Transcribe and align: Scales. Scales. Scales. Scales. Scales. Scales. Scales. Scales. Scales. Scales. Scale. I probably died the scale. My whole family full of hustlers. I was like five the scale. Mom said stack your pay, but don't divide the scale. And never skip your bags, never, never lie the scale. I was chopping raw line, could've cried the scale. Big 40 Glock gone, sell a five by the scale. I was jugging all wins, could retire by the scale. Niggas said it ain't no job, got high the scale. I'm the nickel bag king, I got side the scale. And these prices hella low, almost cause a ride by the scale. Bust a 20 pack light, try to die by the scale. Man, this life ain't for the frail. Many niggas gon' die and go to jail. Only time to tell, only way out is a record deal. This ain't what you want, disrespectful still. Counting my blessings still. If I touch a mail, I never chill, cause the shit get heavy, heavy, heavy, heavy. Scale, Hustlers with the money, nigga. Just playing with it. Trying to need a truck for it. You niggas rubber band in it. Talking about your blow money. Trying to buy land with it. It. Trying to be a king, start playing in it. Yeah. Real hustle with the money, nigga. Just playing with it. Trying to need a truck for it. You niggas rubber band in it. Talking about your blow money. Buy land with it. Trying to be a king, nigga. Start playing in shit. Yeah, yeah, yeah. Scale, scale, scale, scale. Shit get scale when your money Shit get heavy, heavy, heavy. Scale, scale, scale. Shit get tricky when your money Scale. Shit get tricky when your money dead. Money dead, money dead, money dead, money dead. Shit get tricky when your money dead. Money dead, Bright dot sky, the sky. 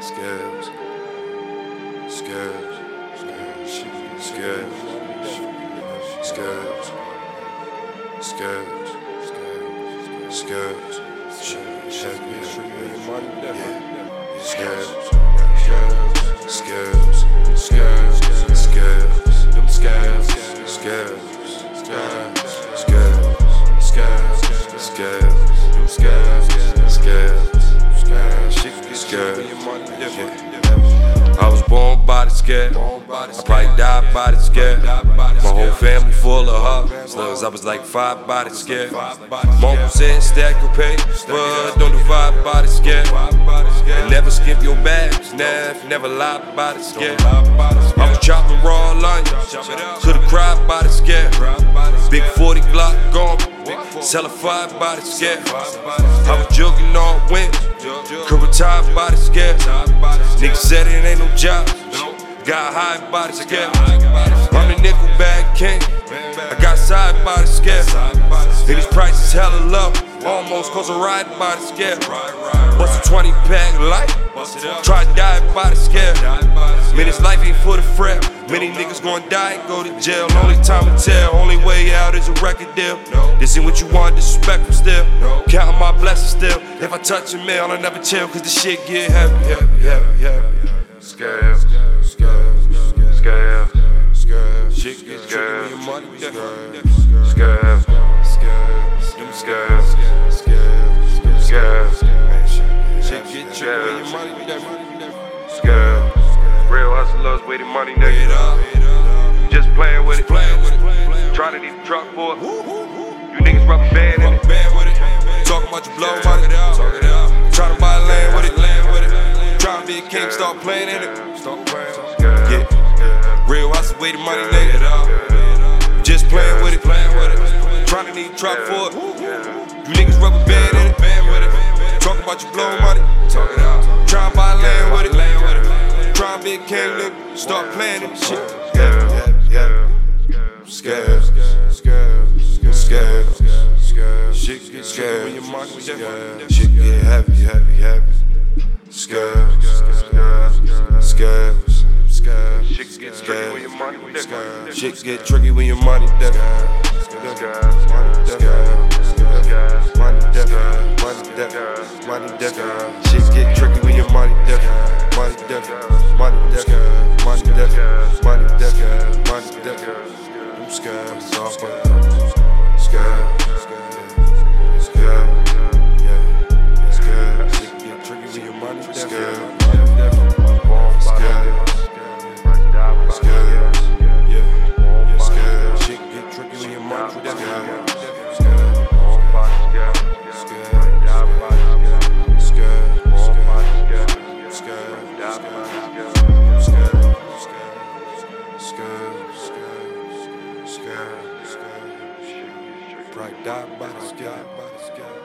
Scales. 0.00 0.70
Scales. 2.08 2.74
Scales. 3.18 3.84
Scales. 4.18 4.72
Scales. 8.22 8.30
Scales. 8.30 8.90
Scales. 10.30 10.80
Scales. 14.40 15.10
Scales. 16.48 17.26
Scales. 17.56 17.89
Scale. 32.40 32.70
I 33.10 33.42
probably 33.44 33.76
died 33.76 34.12
the 34.12 34.38
scale. 34.38 34.78
My 35.16 35.34
whole 35.40 35.70
family 35.72 36.12
full 36.12 36.48
of 36.48 36.90
hustlers. 36.90 37.42
I 37.42 37.48
was 37.48 37.64
like 37.64 37.82
five 37.82 38.26
the 38.26 38.50
scale. 38.50 38.92
Mom 39.60 39.88
said 39.88 40.22
stack 40.22 40.56
your 40.62 40.72
pay, 40.74 40.96
but 41.28 41.78
don't 41.78 41.92
divide 41.92 42.34
the 42.64 42.68
scale. 42.68 43.06
And 43.90 44.10
never 44.10 44.30
skip 44.30 44.62
your 44.62 44.76
bags, 44.76 45.34
never, 45.34 45.88
never 45.88 46.08
lie 46.08 46.38
the 46.56 46.82
scale. 46.82 47.16
I 47.20 48.10
was 48.10 48.18
chopping 48.20 48.60
raw 48.62 48.92
line, 48.92 49.24
could've 50.02 50.26
cried 50.28 50.58
the 50.68 50.88
scale. 50.88 51.30
Big 52.10 52.22
40 52.22 52.60
Glock 52.72 52.96
gone, 53.12 53.38
sell 54.02 54.26
a 54.26 54.28
five 54.28 54.70
by 54.78 54.96
the 54.96 55.02
scale. 55.02 55.42
I 55.46 56.34
was 56.38 56.56
jugging 56.56 56.94
all 56.96 57.20
wins, 57.30 57.56
could 58.28 58.40
retire 58.42 58.82
by 58.94 59.10
the 59.10 59.16
scale. 59.16 59.56
Niggas 60.40 60.56
said 60.56 60.86
it 60.86 61.04
ain't 61.04 61.20
no 61.20 61.28
job, 61.36 61.68
got 62.50 62.74
high 62.74 63.28
the 63.28 63.32
scale. 63.32 63.70
I'm 64.50 64.74
the 64.74 64.82
nickel 64.82 65.06
bag 65.16 65.46
king, 65.56 65.80
I 66.10 66.58
got 66.60 66.78
side 66.78 67.14
the 67.24 67.46
scale. 67.46 67.86
And 68.66 68.76
these 68.76 68.86
prices 68.88 69.32
hella 69.32 69.64
low, 69.66 69.92
almost 70.26 70.72
cause 70.72 70.90
a 70.90 70.94
ride 70.94 71.28
by 71.38 71.54
the 71.54 71.62
scale. 71.62 71.96
Bust 72.76 73.06
a 73.06 73.08
20 73.08 73.30
pack 73.46 73.78
light, 73.78 74.10
try 74.82 75.04
to 75.04 75.14
die 75.14 75.38
by 75.54 75.70
the 75.70 75.76
scale. 75.76 76.12
Man, 76.96 77.06
this 77.06 77.20
life 77.20 77.38
ain't 77.44 77.56
for 77.58 77.76
the 77.76 77.82
frail. 77.82 78.20
Many 78.50 78.70
niggas 78.70 79.00
gon' 79.00 79.28
die 79.28 79.52
and 79.52 79.68
go 79.68 79.84
to 79.84 80.00
jail. 80.00 80.26
Only 80.42 80.60
time 80.64 80.84
to 80.90 81.00
tell, 81.00 81.32
only 81.36 81.56
way 81.58 81.94
out 81.94 82.16
is 82.16 82.28
a 82.28 82.32
record 82.42 82.74
deal. 82.74 82.96
This 83.38 83.56
ain't 83.56 83.64
what 83.64 83.80
you 83.80 83.86
want, 83.94 84.16
disrespectful 84.16 84.74
still. 84.74 85.04
Counting 85.46 85.78
my 85.78 85.92
blessings 85.92 86.30
still. 86.30 86.60
If 86.82 86.92
I 86.92 86.98
touch 86.98 87.32
a 87.32 87.38
mail, 87.46 87.66
I 87.66 87.80
never 87.80 88.02
chill, 88.02 88.26
cause 88.26 88.42
the 88.42 88.48
shit 88.48 88.84
get 88.88 89.08
heavy, 89.12 89.36
heavy, 89.44 89.82
heavy, 89.84 90.22
heavy. 90.24 90.68
Scale, 90.98 91.89
Hustlers 107.40 107.48
with 107.48 107.60
the 107.60 107.66
money, 107.66 107.94
nigga. 107.94 109.50
Just 109.50 109.68
playing 109.74 110.04
with 110.06 110.20
it. 110.20 110.26
Trying 111.34 111.52
to 111.52 111.58
need 111.58 111.80
a 111.80 111.84
truck 111.84 112.06
for 112.14 112.36
it. 112.36 112.42
You 112.42 113.40
niggas 113.40 113.66
rubber 113.66 113.88
band 113.94 114.22
in 114.22 114.32
it. 114.34 114.42
Talking 115.44 115.68
about 115.68 115.86
your 115.86 115.96
blow 115.96 116.20
money. 116.24 116.48
Trying 117.52 117.74
to 117.74 117.80
buy 117.80 117.98
land 117.98 118.34
with 118.36 118.44
it. 118.46 118.52
It. 118.58 119.60
Trying 119.60 119.80
to 119.82 119.86
be 119.86 119.98
a 119.98 120.02
king, 120.08 120.30
start 120.30 120.58
playing 120.58 120.88
in 120.88 121.02
it. 121.02 121.16
Yeah. 122.20 123.48
Real 123.48 123.72
hustle 123.72 123.98
with 124.00 124.12
the 124.12 124.18
money, 124.18 124.42
nigga. 124.52 126.04
Just 126.04 126.28
playing 126.28 126.62
with 126.62 126.74
it. 126.74 126.82
Trying 127.86 128.06
to 128.06 128.14
need 128.14 128.32
a 128.32 128.36
truck 128.36 128.58
for 128.66 128.90
it. 128.90 128.94
You 129.88 129.94
niggas 129.94 130.20
rubber 130.20 130.44
band 130.44 130.76
in 130.76 130.86
it. 130.88 130.98
Talking 132.00 132.22
about 132.22 132.42
your 132.42 132.52
blow 132.52 132.78
money. 132.80 133.00
Buy 133.00 133.46
land 133.46 133.56
with 133.56 133.69
it. 136.62 136.68
Trying 136.68 136.90
to 136.90 137.06
be 137.06 137.10
a 137.10 137.10
king, 137.10 137.12
nigga. 137.12 137.36
Start 137.36 137.70
playing 137.72 138.02
in 138.02 138.16
shit. 138.16 138.38
Yeah, 138.74 139.50
yeah, 139.50 139.88
yeah. 140.28 140.64
Scale, 140.64 141.22
scale, 141.22 142.26
scale, 142.72 143.24
scale. 143.78 144.32
Shit 144.32 144.72
get 144.72 144.84
scale 144.84 145.24
when 145.24 145.34
your 145.34 145.44
money 145.44 145.80
Shit 145.80 145.98
get 145.98 147.02
heavy, 147.04 147.32
heavy, 147.42 147.74
heavy. 147.74 148.12
Scale, 148.90 149.60
scale, 149.60 151.00
scale. 151.00 151.56
Shit 152.62 153.00
get 153.00 153.14
tricky 153.14 153.52
when 153.52 153.62
your 153.62 153.70
money 153.70 153.98
Scale. 154.18 154.72
Shit 154.72 155.02
get 155.04 155.26
tricky 155.26 155.50
when 155.50 155.66
your 155.66 155.76
money 155.76 156.06
dead. 156.18 156.34
Money 157.20 157.34
dead, 157.40 157.60
money 159.98 160.20
dead, 160.32 160.50
money 161.00 161.22
dead, 161.36 162.06
money 162.06 162.38
dead. 162.38 163.06
Shit 163.06 163.34
get 163.34 163.56
tricky 163.56 163.80
when 163.80 163.96
your 163.96 164.10
money 164.10 164.34
dead. 164.46 164.62
Money 165.16 165.36
dead, 165.48 165.99
Bright 203.12 203.44
dot 203.44 203.68
sky, 204.00 204.42
the 204.56 204.78
sky. 204.86 205.19